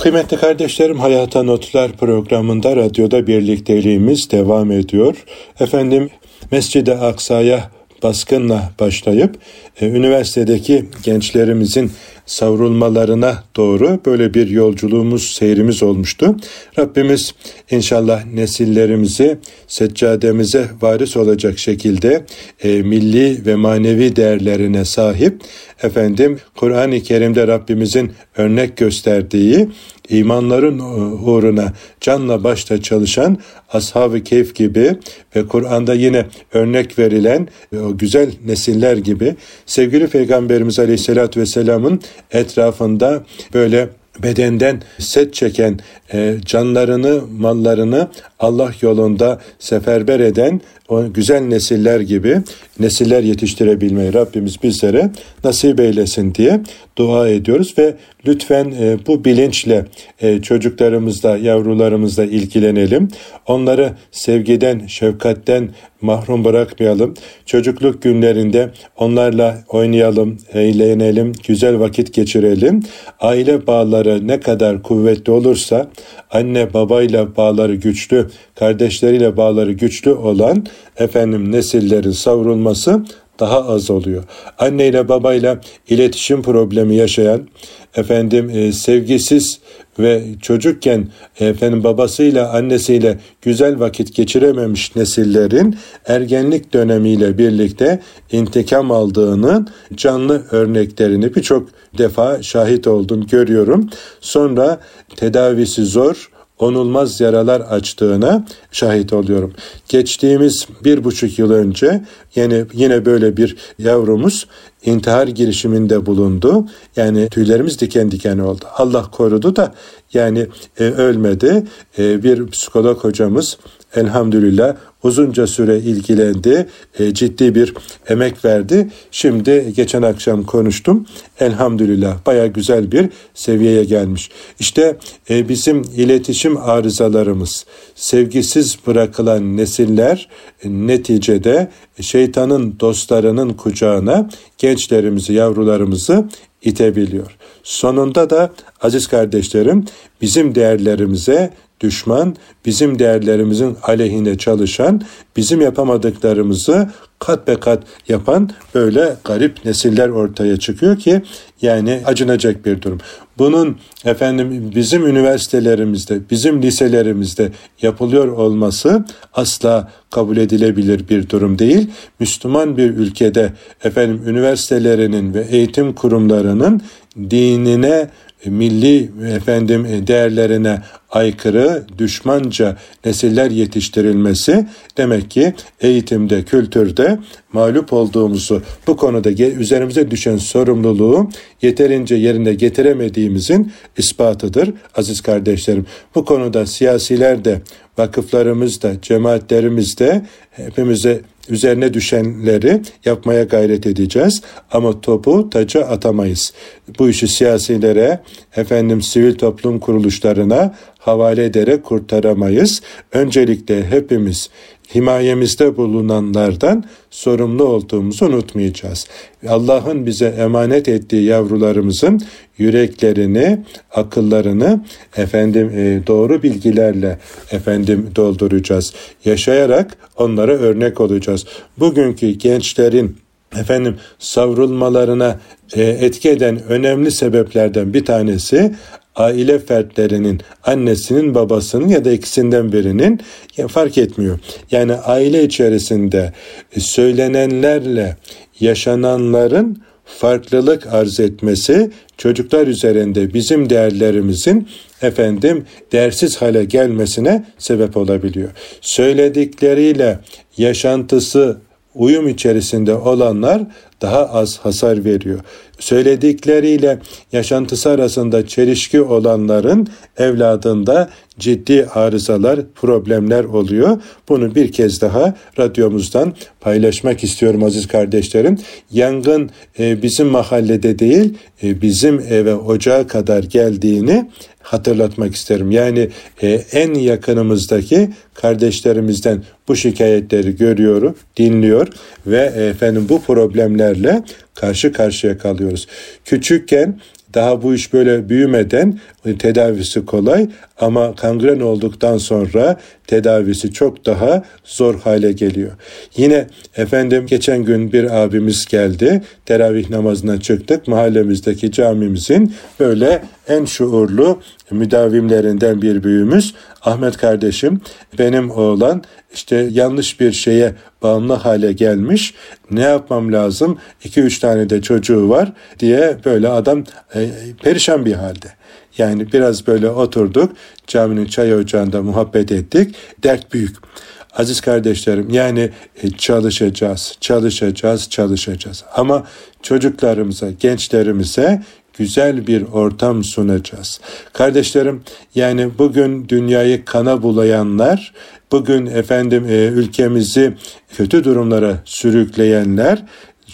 [0.00, 5.24] Kıymetli kardeşlerim Hayata Notlar programında radyoda birlikteliğimiz devam ediyor.
[5.60, 6.10] Efendim
[6.50, 7.70] Mescid-i Aksa'ya
[8.02, 9.38] baskınla başlayıp
[9.80, 11.92] e, üniversitedeki gençlerimizin
[12.30, 16.36] savrulmalarına doğru böyle bir yolculuğumuz, seyrimiz olmuştu.
[16.78, 17.34] Rabbimiz
[17.70, 22.24] inşallah nesillerimizi seccademize varis olacak şekilde
[22.62, 25.40] e, milli ve manevi değerlerine sahip
[25.82, 29.68] efendim Kur'an-ı Kerim'de Rabbimizin örnek gösterdiği
[30.08, 30.78] imanların
[31.24, 33.38] uğruna canla başla çalışan
[33.72, 34.96] ashab-ı keyf gibi
[35.36, 39.34] ve Kur'an'da yine örnek verilen o güzel nesiller gibi
[39.66, 42.00] sevgili Peygamberimiz Aleyhisselatü Vesselam'ın
[42.32, 43.22] etrafında
[43.54, 43.88] böyle
[44.22, 45.80] bedenden set çeken,
[46.12, 48.08] e, canlarını, mallarını
[48.40, 52.38] Allah yolunda seferber eden o güzel nesiller gibi
[52.80, 55.10] nesiller yetiştirebilmeyi Rabbimiz bizlere
[55.44, 56.60] nasip eylesin diye
[56.98, 57.94] dua ediyoruz ve
[58.26, 59.84] lütfen e, bu bilinçle
[60.20, 63.08] e, çocuklarımızla, yavrularımızla ilgilenelim.
[63.46, 67.14] Onları sevgiden, şefkatten mahrum bırakmayalım.
[67.46, 72.82] Çocukluk günlerinde onlarla oynayalım, eğlenelim, güzel vakit geçirelim.
[73.20, 75.90] Aile bağları ne kadar kuvvetli olursa,
[76.30, 80.66] anne babayla bağları güçlü, kardeşleriyle bağları güçlü olan
[80.96, 83.02] efendim nesillerin savrulması
[83.40, 84.24] daha az oluyor.
[84.58, 87.48] Anne ile babayla iletişim problemi yaşayan,
[87.96, 89.60] efendim e, sevgisiz
[89.98, 91.08] ve çocukken
[91.40, 98.00] efendim babasıyla annesiyle güzel vakit geçirememiş nesillerin ergenlik dönemiyle birlikte
[98.32, 103.90] intikam aldığının canlı örneklerini birçok defa şahit oldum, görüyorum.
[104.20, 104.80] Sonra
[105.16, 106.29] tedavisi zor,
[106.60, 109.52] onulmaz yaralar açtığına şahit oluyorum.
[109.88, 112.04] Geçtiğimiz bir buçuk yıl önce
[112.36, 114.46] yani yine böyle bir yavrumuz
[114.84, 116.66] intihar girişiminde bulundu.
[116.96, 118.64] Yani tüylerimiz diken diken oldu.
[118.76, 119.74] Allah korudu da
[120.14, 120.46] yani
[120.78, 121.64] e, ölmedi.
[121.98, 123.58] E, bir psikolog hocamız
[123.94, 126.66] elhamdülillah uzunca süre ilgilendi,
[126.98, 127.74] e, ciddi bir
[128.08, 128.88] emek verdi.
[129.10, 131.06] Şimdi geçen akşam konuştum.
[131.40, 134.30] Elhamdülillah baya güzel bir seviyeye gelmiş.
[134.60, 134.96] İşte
[135.30, 140.28] e, bizim iletişim arızalarımız, sevgisiz bırakılan nesiller
[140.64, 141.68] e, neticede
[142.00, 146.24] şeytanın dostlarının kucağına gençlerimizi, yavrularımızı
[146.62, 147.36] itebiliyor.
[147.62, 148.50] Sonunda da
[148.80, 149.84] aziz kardeşlerim
[150.20, 155.02] bizim değerlerimize düşman, bizim değerlerimizin aleyhine çalışan,
[155.36, 156.88] bizim yapamadıklarımızı
[157.18, 161.22] kat be kat yapan böyle garip nesiller ortaya çıkıyor ki
[161.62, 162.98] yani acınacak bir durum.
[163.38, 171.90] Bunun efendim bizim üniversitelerimizde, bizim liselerimizde yapılıyor olması asla kabul edilebilir bir durum değil.
[172.20, 173.52] Müslüman bir ülkede
[173.84, 176.82] efendim üniversitelerinin ve eğitim kurumlarının
[177.30, 178.10] dinine
[178.46, 180.78] milli efendim değerlerine
[181.10, 187.18] aykırı, düşmanca nesiller yetiştirilmesi demek ki eğitimde, kültürde
[187.52, 191.30] mağlup olduğumuzu, bu konuda üzerimize düşen sorumluluğu
[191.62, 195.86] yeterince yerine getiremediğimizin ispatıdır aziz kardeşlerim.
[196.14, 197.60] Bu konuda siyasiler de,
[197.98, 204.42] vakıflarımız da, cemaatlerimiz de hepimize üzerine düşenleri yapmaya gayret edeceğiz.
[204.70, 206.52] Ama topu taca atamayız.
[206.98, 208.20] Bu işi siyasilere,
[208.56, 212.82] efendim sivil toplum kuruluşlarına havale ederek kurtaramayız.
[213.12, 214.50] Öncelikle hepimiz
[214.94, 219.06] himayemizde bulunanlardan sorumlu olduğumuzu unutmayacağız.
[219.48, 222.20] Allah'ın bize emanet ettiği yavrularımızın
[222.58, 224.84] yüreklerini, akıllarını
[225.16, 227.18] efendim e, doğru bilgilerle
[227.50, 228.94] efendim dolduracağız.
[229.24, 231.46] Yaşayarak onlara örnek olacağız.
[231.78, 233.16] Bugünkü gençlerin
[233.58, 235.40] efendim savrulmalarına
[235.72, 238.74] e, etki eden önemli sebeplerden bir tanesi
[239.20, 243.20] aile fertlerinin annesinin babasının ya da ikisinden birinin
[243.56, 244.38] ya fark etmiyor.
[244.70, 246.32] Yani aile içerisinde
[246.78, 248.16] söylenenlerle
[248.60, 254.68] yaşananların farklılık arz etmesi çocuklar üzerinde bizim değerlerimizin
[255.02, 258.50] efendim değersiz hale gelmesine sebep olabiliyor.
[258.80, 260.18] Söyledikleriyle
[260.56, 261.58] yaşantısı
[261.94, 263.62] uyum içerisinde olanlar
[264.02, 265.40] daha az hasar veriyor.
[265.78, 266.98] Söyledikleriyle
[267.32, 274.02] yaşantısı arasında çelişki olanların evladında ciddi arızalar, problemler oluyor.
[274.28, 278.58] Bunu bir kez daha radyomuzdan paylaşmak istiyorum aziz kardeşlerim.
[278.92, 284.30] Yangın e, bizim mahallede değil, e, bizim eve ocağa kadar geldiğini
[284.62, 285.70] hatırlatmak isterim.
[285.70, 286.08] Yani
[286.42, 291.88] e, en yakınımızdaki kardeşlerimizden bu şikayetleri görüyor, dinliyor
[292.26, 294.22] ve efendim bu problemlerle
[294.54, 295.86] karşı karşıya kalıyoruz.
[296.24, 297.00] Küçükken
[297.34, 299.00] daha bu iş böyle büyümeden
[299.38, 300.48] tedavisi kolay
[300.80, 305.70] Ama kangren olduktan sonra tedavisi çok daha zor hale geliyor.
[306.16, 309.22] Yine efendim geçen gün bir abimiz geldi.
[309.46, 310.88] Teravih namazına çıktık.
[310.88, 314.40] Mahallemizdeki camimizin böyle en şuurlu
[314.70, 317.80] müdavimlerinden bir büyüğümüz Ahmet kardeşim
[318.18, 319.02] benim oğlan
[319.34, 322.34] işte yanlış bir şeye bağımlı hale gelmiş.
[322.70, 323.78] Ne yapmam lazım?
[324.04, 327.28] 2-3 tane de çocuğu var diye böyle adam e,
[327.62, 328.59] perişan bir halde.
[328.98, 330.52] Yani biraz böyle oturduk,
[330.86, 332.94] caminin çay ocağında muhabbet ettik.
[333.22, 333.76] Dert büyük.
[334.36, 335.70] Aziz kardeşlerim yani
[336.02, 338.84] e, çalışacağız, çalışacağız, çalışacağız.
[338.94, 339.24] Ama
[339.62, 341.62] çocuklarımıza, gençlerimize
[341.98, 344.00] güzel bir ortam sunacağız.
[344.32, 345.02] Kardeşlerim
[345.34, 348.12] yani bugün dünyayı kana bulayanlar,
[348.52, 350.54] bugün efendim e, ülkemizi
[350.96, 353.04] kötü durumlara sürükleyenler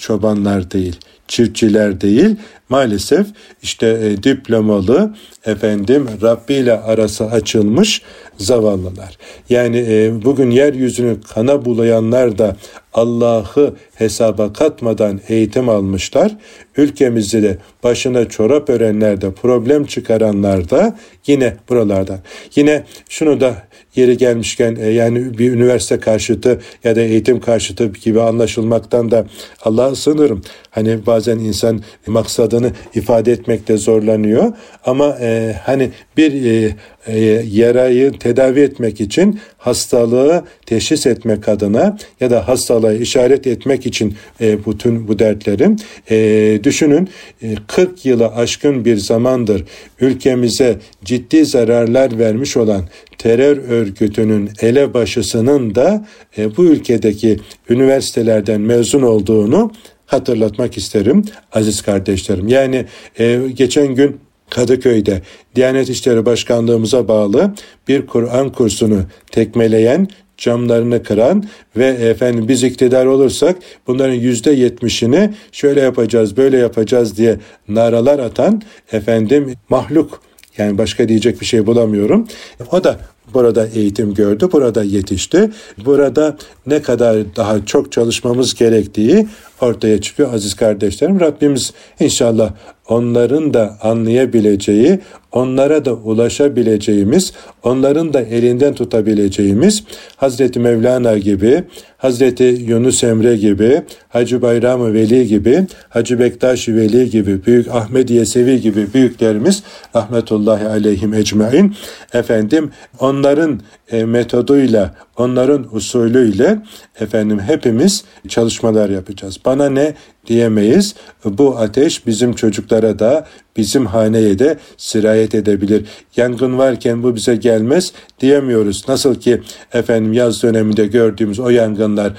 [0.01, 0.97] çobanlar değil,
[1.29, 2.37] çiftçiler değil,
[2.69, 3.27] maalesef
[3.63, 8.03] işte e, diplomalı efendim Rabbi ile arası açılmış
[8.39, 9.19] zavallılar.
[9.51, 12.57] Yani e, bugün yeryüzünü kana bulayanlar da
[12.95, 16.37] Allah'ı hesaba katmadan eğitim almışlar.
[16.77, 22.19] Ülkemizde de başına çorap örenler de problem çıkaranlar da yine buralardan.
[22.57, 23.55] Yine şunu da
[23.97, 29.27] yeri gelmişken e, yani bir üniversite karşıtı ya da eğitim karşıtı gibi anlaşılmaktan da
[29.65, 30.43] Allah'a sığınırım.
[30.71, 34.53] Hani bazen insan maksadını ifade etmekte zorlanıyor
[34.85, 36.75] ama e, hani bir e,
[37.07, 37.19] e,
[37.53, 44.67] yarayı tedavi etmek için hastalığı teşhis etmek adına ya da hastalığı işaret etmek için e,
[44.67, 45.77] bütün bu dertlerim
[46.11, 47.09] e, düşünün
[47.43, 49.65] e, 40 yılı aşkın bir zamandır
[50.01, 52.85] ülkemize ciddi zararlar vermiş olan
[53.19, 56.07] terör örgütünün elebaşısının da
[56.39, 57.37] e, bu ülkedeki
[57.69, 59.73] üniversitelerden mezun olduğunu
[60.07, 62.49] hatırlatmak isterim aziz kardeşlerim.
[62.49, 62.85] Yani
[63.19, 65.23] e, geçen gün Kadıköy'de
[65.55, 67.55] Diyanet İşleri Başkanlığımıza bağlı
[67.89, 71.45] bir Kur'an kursunu tekmeleyen camlarını kıran
[71.77, 73.57] ve efendim biz iktidar olursak
[73.87, 77.37] bunların yüzde yetmişini şöyle yapacağız böyle yapacağız diye
[77.69, 80.21] naralar atan efendim mahluk
[80.59, 82.29] yani başka diyecek bir şey bulamıyorum.
[82.73, 83.01] O da
[83.35, 85.51] burada eğitim gördü, burada yetişti.
[85.85, 89.27] Burada ne kadar daha çok çalışmamız gerektiği
[89.61, 91.21] ortaya çıkıyor aziz kardeşlerim.
[91.21, 92.53] Rabbimiz inşallah
[92.89, 94.99] onların da anlayabileceği,
[95.33, 99.85] onlara da ulaşabileceğimiz, onların da elinden tutabileceğimiz
[100.17, 101.65] Hazreti Mevlana gibi,
[101.97, 108.61] Hazreti Yunus Emre gibi, Hacı Bayram Veli gibi, Hacı Bektaş Veli gibi, Büyük Ahmet Yesevi
[108.61, 109.63] gibi büyüklerimiz
[109.97, 111.75] rahmetullahi aleyhim ecmain
[112.13, 113.61] efendim onların
[113.93, 116.59] e, metoduyla, onların usulüyle
[117.01, 119.39] efendim hepimiz çalışmalar yapacağız.
[119.47, 119.95] Bana ne
[120.27, 120.95] diyemeyiz.
[121.25, 125.85] Bu ateş bizim çocuklara da bizim haneye de sirayet edebilir.
[126.17, 128.85] Yangın varken bu bize gelmez diyemiyoruz.
[128.89, 129.41] Nasıl ki
[129.73, 132.13] efendim yaz döneminde gördüğümüz o yangınlar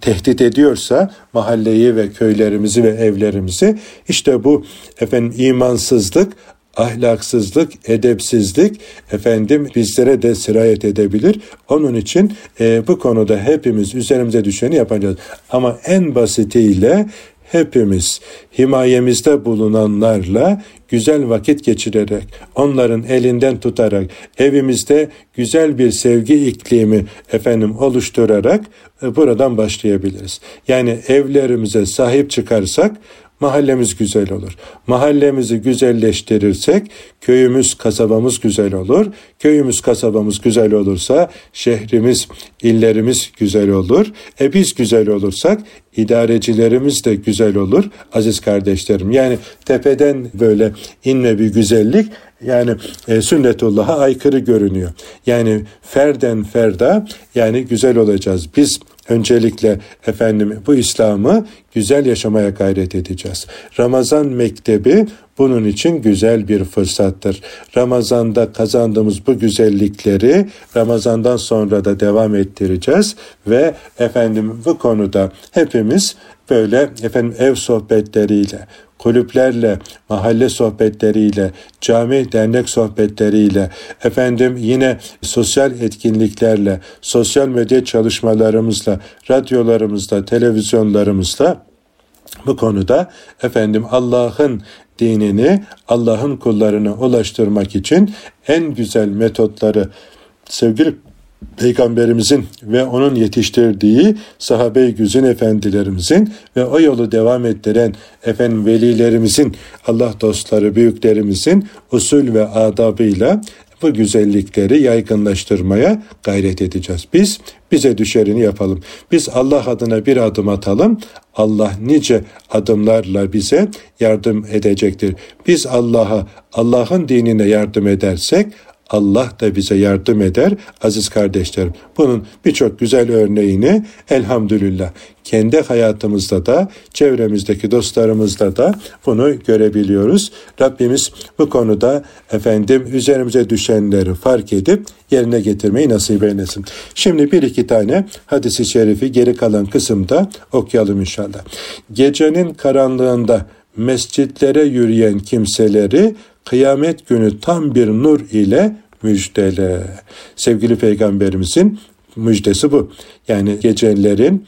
[0.00, 4.64] tehdit ediyorsa mahalleyi ve köylerimizi ve evlerimizi işte bu
[5.00, 6.32] efendim imansızlık
[6.76, 8.80] ahlaksızlık, edepsizlik
[9.12, 11.40] efendim bizlere de sirayet edebilir.
[11.68, 15.16] Onun için e, bu konuda hepimiz üzerimize düşeni yapacağız.
[15.50, 17.06] Ama en basitiyle
[17.52, 18.20] hepimiz
[18.58, 28.64] himayemizde bulunanlarla güzel vakit geçirerek, onların elinden tutarak, evimizde güzel bir sevgi iklimi efendim oluşturarak
[29.02, 30.40] e, buradan başlayabiliriz.
[30.68, 32.96] Yani evlerimize sahip çıkarsak
[33.40, 34.56] mahallemiz güzel olur.
[34.86, 39.06] Mahallemizi güzelleştirirsek köyümüz, kasabamız güzel olur.
[39.38, 42.28] Köyümüz, kasabamız güzel olursa şehrimiz,
[42.62, 44.06] illerimiz güzel olur.
[44.40, 45.60] E biz güzel olursak
[45.96, 49.10] idarecilerimiz de güzel olur aziz kardeşlerim.
[49.10, 50.72] Yani tepeden böyle
[51.04, 52.12] inme bir güzellik
[52.44, 52.70] yani
[53.08, 54.90] e, sünnetullah'a aykırı görünüyor.
[55.26, 58.46] Yani ferden ferda yani güzel olacağız.
[58.56, 63.46] Biz öncelikle efendim bu İslam'ı güzel yaşamaya gayret edeceğiz.
[63.78, 65.06] Ramazan mektebi
[65.38, 67.40] bunun için güzel bir fırsattır.
[67.76, 70.46] Ramazanda kazandığımız bu güzellikleri
[70.76, 76.16] Ramazandan sonra da devam ettireceğiz ve efendim bu konuda hepimiz
[76.50, 78.66] böyle efendim ev sohbetleriyle,
[79.02, 83.70] kulüplerle, mahalle sohbetleriyle, cami dernek sohbetleriyle,
[84.04, 91.66] efendim yine sosyal etkinliklerle, sosyal medya çalışmalarımızla, radyolarımızla, televizyonlarımızla
[92.46, 93.10] bu konuda
[93.42, 94.62] efendim Allah'ın
[94.98, 98.14] dinini Allah'ın kullarına ulaştırmak için
[98.48, 99.88] en güzel metotları
[100.44, 100.94] sevgili
[101.56, 110.14] Peygamberimizin ve onun yetiştirdiği sahabe-i güzin efendilerimizin ve o yolu devam ettiren efendim velilerimizin, Allah
[110.20, 113.40] dostları, büyüklerimizin usul ve adabıyla
[113.82, 117.04] bu güzellikleri yaygınlaştırmaya gayret edeceğiz.
[117.12, 117.40] Biz
[117.72, 118.80] bize düşerini yapalım.
[119.12, 120.98] Biz Allah adına bir adım atalım.
[121.34, 123.68] Allah nice adımlarla bize
[124.00, 125.14] yardım edecektir.
[125.46, 128.46] Biz Allah'a, Allah'ın dinine yardım edersek
[128.90, 131.72] Allah da bize yardım eder aziz kardeşlerim.
[131.96, 134.90] Bunun birçok güzel örneğini elhamdülillah
[135.24, 138.74] kendi hayatımızda da çevremizdeki dostlarımızda da
[139.06, 140.32] bunu görebiliyoruz.
[140.60, 146.64] Rabbimiz bu konuda efendim üzerimize düşenleri fark edip yerine getirmeyi nasip eylesin.
[146.94, 151.40] Şimdi bir iki tane hadisi şerifi geri kalan kısımda okuyalım inşallah.
[151.92, 159.82] Gecenin karanlığında mescitlere yürüyen kimseleri kıyamet günü tam bir nur ile müjdele.
[160.36, 161.80] Sevgili peygamberimizin
[162.16, 162.90] müjdesi bu.
[163.28, 164.46] Yani gecelerin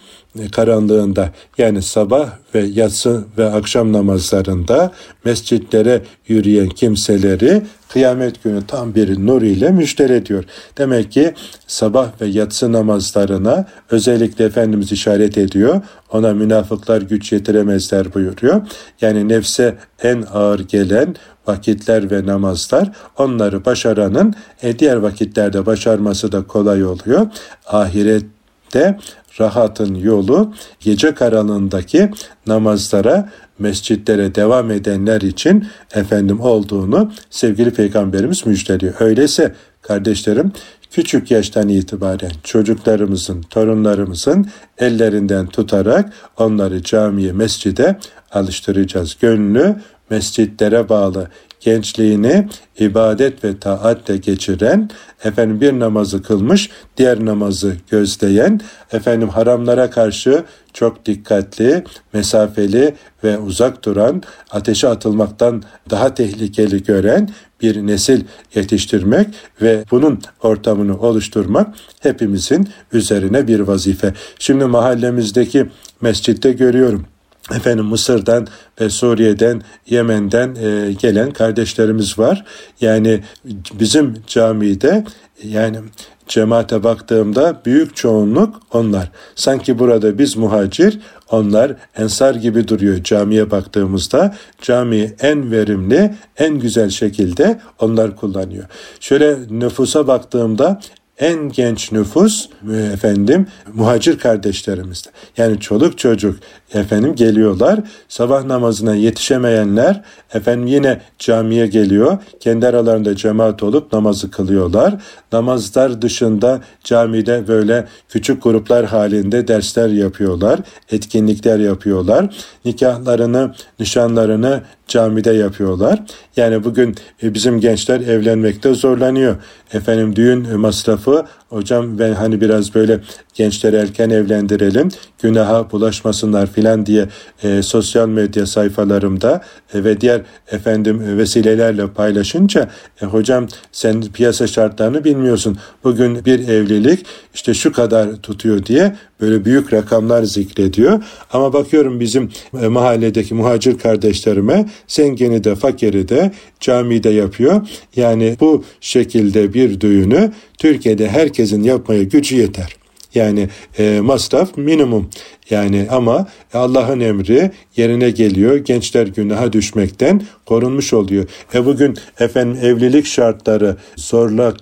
[0.53, 4.93] karanlığında yani sabah ve yatsı ve akşam namazlarında
[5.25, 10.45] mescitlere yürüyen kimseleri kıyamet günü tam bir nur ile müjdele diyor.
[10.79, 11.35] Demek ki
[11.67, 15.81] sabah ve yatsı namazlarına özellikle Efendimiz işaret ediyor.
[16.13, 18.63] Ona münafıklar güç yetiremezler buyuruyor.
[19.01, 26.43] Yani nefse en ağır gelen vakitler ve namazlar onları başaranın e, diğer vakitlerde başarması da
[26.43, 27.27] kolay oluyor.
[27.67, 28.99] Ahirette
[29.41, 32.11] rahatın yolu gece karanlığındaki
[32.47, 38.95] namazlara, mescitlere devam edenler için efendim olduğunu sevgili peygamberimiz müjdeliyor.
[39.01, 40.53] Öyleyse kardeşlerim
[40.91, 44.47] küçük yaştan itibaren çocuklarımızın, torunlarımızın
[44.79, 47.99] ellerinden tutarak onları camiye, mescide
[48.33, 49.17] alıştıracağız.
[49.21, 49.77] Gönlü
[50.11, 51.29] mescitlere bağlı
[51.65, 54.91] gençliğini ibadet ve taatle geçiren,
[55.25, 58.61] efendim bir namazı kılmış, diğer namazı gözleyen,
[58.93, 67.29] efendim haramlara karşı çok dikkatli, mesafeli ve uzak duran, ateşe atılmaktan daha tehlikeli gören
[67.63, 69.29] bir nesil yetiştirmek
[69.63, 74.15] ve bunun ortamını oluşturmak hepimizin üzerine bir vazife.
[74.39, 75.67] Şimdi mahallemizdeki
[76.01, 77.07] mescitte görüyorum
[77.51, 78.47] efendim Mısır'dan
[78.81, 82.45] ve Suriye'den, Yemen'den e, gelen kardeşlerimiz var.
[82.81, 83.21] Yani
[83.75, 85.05] bizim camide
[85.45, 85.79] yani
[86.29, 89.11] cemaate baktığımda büyük çoğunluk onlar.
[89.35, 90.99] Sanki burada biz muhacir,
[91.31, 94.35] onlar ensar gibi duruyor camiye baktığımızda.
[94.63, 98.65] Camiyi en verimli, en güzel şekilde onlar kullanıyor.
[99.01, 100.81] Şöyle nüfusa baktığımda
[101.23, 102.49] en genç nüfus
[102.93, 105.09] efendim muhacir kardeşlerimizde.
[105.37, 106.39] Yani çoluk çocuk
[106.75, 107.81] efendim geliyorlar.
[108.09, 110.03] Sabah namazına yetişemeyenler
[110.35, 112.19] efendim yine camiye geliyor.
[112.41, 114.95] Kendi aralarında cemaat olup namazı kılıyorlar.
[115.33, 120.61] Namazlar dışında camide böyle küçük gruplar halinde dersler yapıyorlar.
[120.91, 122.35] Etkinlikler yapıyorlar.
[122.65, 126.03] Nikahlarını, nişanlarını camide yapıyorlar.
[126.37, 129.37] Yani bugün e, bizim gençler evlenmekte zorlanıyor.
[129.73, 133.01] Efendim düğün masrafı hocam ben hani biraz böyle
[133.35, 134.89] gençleri erken evlendirelim
[135.23, 137.09] günaha bulaşmasınlar filan diye
[137.43, 139.43] e, sosyal medya sayfalarımda
[139.75, 142.71] e, ve diğer efendim e, vesilelerle paylaşınca
[143.03, 145.59] e, hocam sen piyasa şartlarını bilmiyorsun.
[145.85, 151.05] Bugün bir evlilik işte şu kadar tutuyor diye böyle büyük rakamlar zikrediyor.
[151.33, 152.31] Ama bakıyorum bizim
[152.63, 157.69] e, mahalledeki muhacir kardeşlerime zengini de fakiri de camide yapıyor.
[157.97, 162.77] Yani bu şekilde bir düğünü Türkiye'de herkesin yapmaya gücü yeter.
[163.15, 165.11] Yani e, masraf minimum.
[165.51, 168.57] Yani ama Allah'ın emri yerine geliyor.
[168.57, 171.25] Gençler günaha düşmekten korunmuş oluyor.
[171.55, 174.55] E bugün efendim evlilik şartları zorla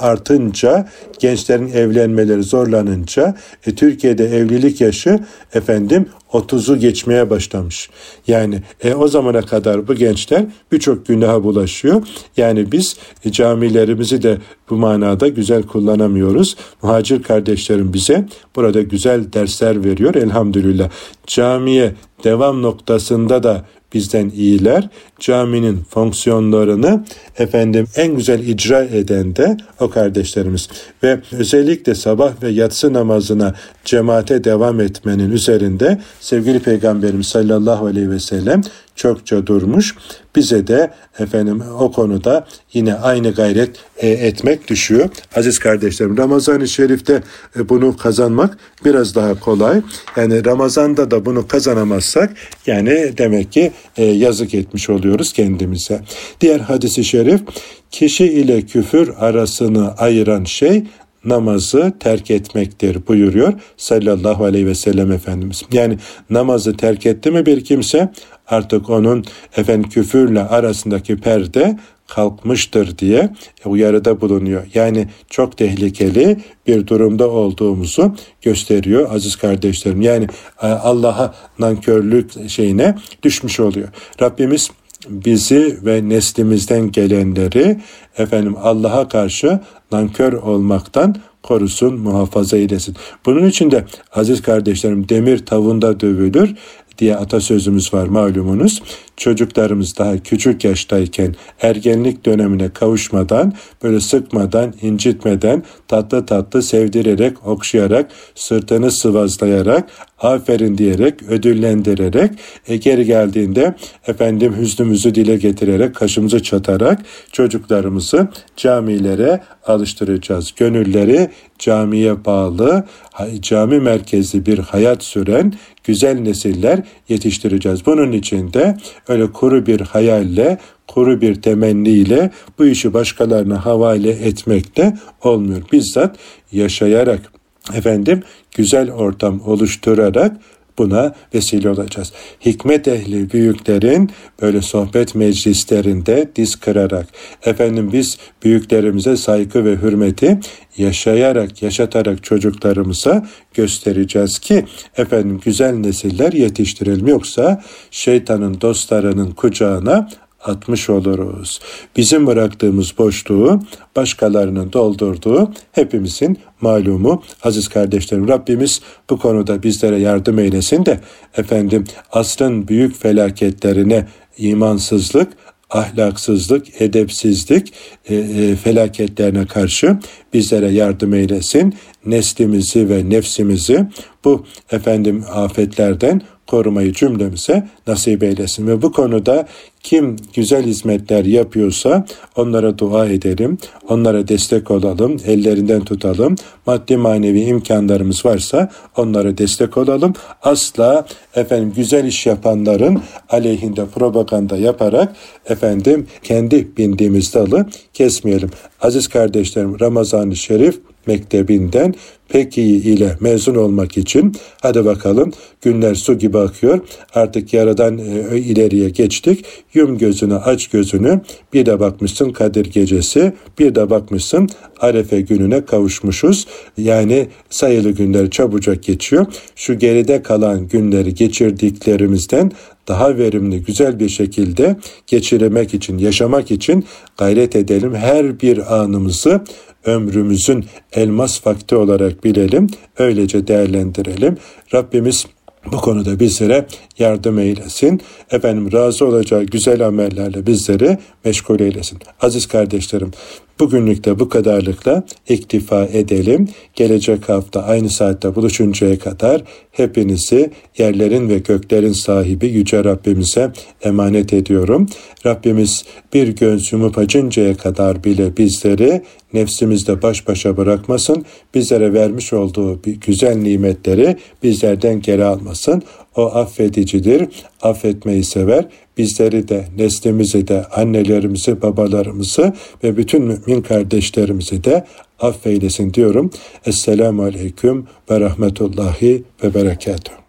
[0.00, 3.34] artınca gençlerin evlenmeleri zorlanınca
[3.66, 5.18] e, Türkiye'de evlilik yaşı
[5.54, 7.90] efendim 30'u geçmeye başlamış.
[8.26, 12.02] Yani e, o zamana kadar bu gençler birçok günaha bulaşıyor.
[12.36, 14.38] Yani biz e, camilerimizi de
[14.70, 16.56] bu manada güzel kullanamıyoruz.
[16.82, 20.90] Muhacir kardeşlerim bize burada güzel dersler veriyor elhamdülillah.
[21.26, 21.92] Camiye
[22.24, 24.88] devam noktasında da bizden iyiler.
[25.20, 27.04] Caminin fonksiyonlarını
[27.38, 30.68] efendim en güzel icra eden de o kardeşlerimiz.
[31.02, 38.20] Ve özellikle sabah ve yatsı namazına cemaate devam etmenin üzerinde sevgili Peygamberimiz sallallahu aleyhi ve
[38.20, 38.62] sellem
[38.94, 39.94] çokça durmuş.
[40.36, 45.08] Bize de efendim o konuda yine aynı gayret e, etmek düşüyor.
[45.36, 47.22] Aziz kardeşlerim Ramazan-ı Şerif'te
[47.56, 49.82] e, bunu kazanmak biraz daha kolay.
[50.16, 52.30] Yani Ramazan'da da bunu kazanamazsak
[52.66, 56.00] yani demek ki e, yazık etmiş oluyoruz kendimize.
[56.40, 57.40] Diğer hadisi şerif
[57.90, 60.84] kişi ile küfür arasını ayıran şey
[61.24, 65.62] namazı terk etmektir buyuruyor sallallahu aleyhi ve sellem Efendimiz.
[65.72, 65.98] Yani
[66.30, 68.12] namazı terk etti mi bir kimse
[68.46, 69.24] artık onun
[69.56, 73.30] efendim küfürle arasındaki perde kalkmıştır diye
[73.64, 74.62] uyarıda bulunuyor.
[74.74, 80.00] Yani çok tehlikeli bir durumda olduğumuzu gösteriyor aziz kardeşlerim.
[80.00, 80.26] Yani
[80.62, 83.88] e, Allah'a nankörlük şeyine düşmüş oluyor.
[84.22, 84.70] Rabbimiz
[85.08, 87.80] bizi ve neslimizden gelenleri
[88.18, 89.60] efendim Allah'a karşı
[89.92, 92.96] nankör olmaktan korusun, muhafaza eylesin.
[93.26, 96.54] Bunun için de aziz kardeşlerim demir tavunda dövülür
[96.98, 98.82] diye atasözümüz var malumunuz.
[99.16, 103.52] Çocuklarımız daha küçük yaştayken ergenlik dönemine kavuşmadan
[103.82, 112.30] böyle sıkmadan, incitmeden tatlı tatlı sevdirerek, okşayarak, sırtını sıvazlayarak, aferin diyerek, ödüllendirerek
[112.68, 113.74] e, geri geldiğinde
[114.06, 117.02] efendim hüznümüzü dile getirerek, kaşımızı çatarak
[117.32, 120.54] çocuklarımızı camilere alıştıracağız.
[120.56, 122.84] Gönülleri camiye bağlı,
[123.40, 125.52] cami merkezli bir hayat süren
[125.84, 127.86] güzel nesiller yetiştireceğiz.
[127.86, 128.76] Bunun için de
[129.08, 135.62] öyle kuru bir hayalle, kuru bir temenniyle bu işi başkalarına havale etmekte olmuyor.
[135.72, 136.16] Bizzat
[136.52, 137.32] yaşayarak
[137.74, 138.22] efendim
[138.56, 140.36] güzel ortam oluşturarak
[140.78, 142.12] buna vesile olacağız.
[142.46, 144.10] Hikmet ehli büyüklerin
[144.42, 147.06] böyle sohbet meclislerinde diz kırarak
[147.44, 150.38] efendim biz büyüklerimize saygı ve hürmeti
[150.76, 154.64] yaşayarak, yaşatarak çocuklarımıza göstereceğiz ki
[154.96, 157.06] efendim güzel nesiller yetiştirelim.
[157.06, 160.08] Yoksa şeytanın dostlarının kucağına
[160.44, 161.60] atmış oluruz.
[161.96, 163.62] Bizim bıraktığımız boşluğu
[163.96, 167.22] başkalarının doldurduğu hepimizin malumu.
[167.42, 168.80] Aziz kardeşlerim Rabbimiz
[169.10, 171.00] bu konuda bizlere yardım eylesin de
[171.36, 174.06] efendim asrın büyük felaketlerine
[174.38, 175.32] imansızlık,
[175.70, 177.72] ahlaksızlık, edepsizlik
[178.08, 179.98] e, e, felaketlerine karşı
[180.32, 181.74] bizlere yardım eylesin.
[182.06, 183.86] Neslimizi ve nefsimizi
[184.24, 188.66] bu efendim afetlerden korumayı cümlemize nasip eylesin.
[188.66, 189.46] Ve bu konuda
[189.84, 192.06] kim güzel hizmetler yapıyorsa
[192.36, 193.58] onlara dua edelim,
[193.88, 196.36] onlara destek olalım, ellerinden tutalım.
[196.66, 200.14] Maddi manevi imkanlarımız varsa onlara destek olalım.
[200.42, 205.16] Asla efendim güzel iş yapanların aleyhinde propaganda yaparak
[205.46, 208.50] efendim kendi bindiğimiz dalı kesmeyelim.
[208.80, 211.94] Aziz kardeşlerim Ramazan-ı Şerif Mektebinden
[212.28, 215.32] pek iyi ile mezun olmak için hadi bakalım
[215.62, 216.80] günler su gibi akıyor.
[217.14, 219.44] Artık yaradan e, ileriye geçtik.
[219.74, 221.20] Yum gözünü aç gözünü
[221.52, 224.48] bir de bakmışsın Kadir gecesi bir de bakmışsın
[224.80, 226.46] Arefe gününe kavuşmuşuz.
[226.76, 229.26] Yani sayılı günler çabucak geçiyor.
[229.56, 232.52] Şu geride kalan günleri geçirdiklerimizden
[232.88, 234.76] daha verimli, güzel bir şekilde
[235.06, 236.84] geçirmek için, yaşamak için
[237.18, 237.94] gayret edelim.
[237.94, 239.40] Her bir anımızı
[239.84, 242.66] ömrümüzün elmas vakti olarak bilelim,
[242.98, 244.36] öylece değerlendirelim.
[244.74, 245.26] Rabbimiz
[245.72, 246.66] bu konuda bizlere
[246.98, 248.00] yardım eylesin.
[248.30, 251.98] Efendim razı olacağı güzel amellerle bizleri meşgul eylesin.
[252.20, 253.10] Aziz kardeşlerim
[253.60, 256.48] bugünlük de bu kadarlıkla iktifa edelim.
[256.74, 264.86] Gelecek hafta aynı saatte buluşuncaya kadar hepinizi yerlerin ve göklerin sahibi Yüce Rabbimize emanet ediyorum.
[265.26, 269.02] Rabbimiz bir göz yumup acıncaya kadar bile bizleri
[269.34, 271.24] nefsimizde baş başa bırakmasın.
[271.54, 275.82] Bizlere vermiş olduğu güzel nimetleri bizlerden geri almasın.
[276.16, 277.28] O affedicidir,
[277.62, 278.68] affetmeyi sever.
[278.98, 282.52] Bizleri de, neslimizi de, annelerimizi, babalarımızı
[282.84, 284.84] ve bütün mümin kardeşlerimizi de
[285.20, 286.30] affeylesin diyorum.
[286.66, 290.23] Esselamu Aleyküm ve Rahmetullahi ve Berekatuhu.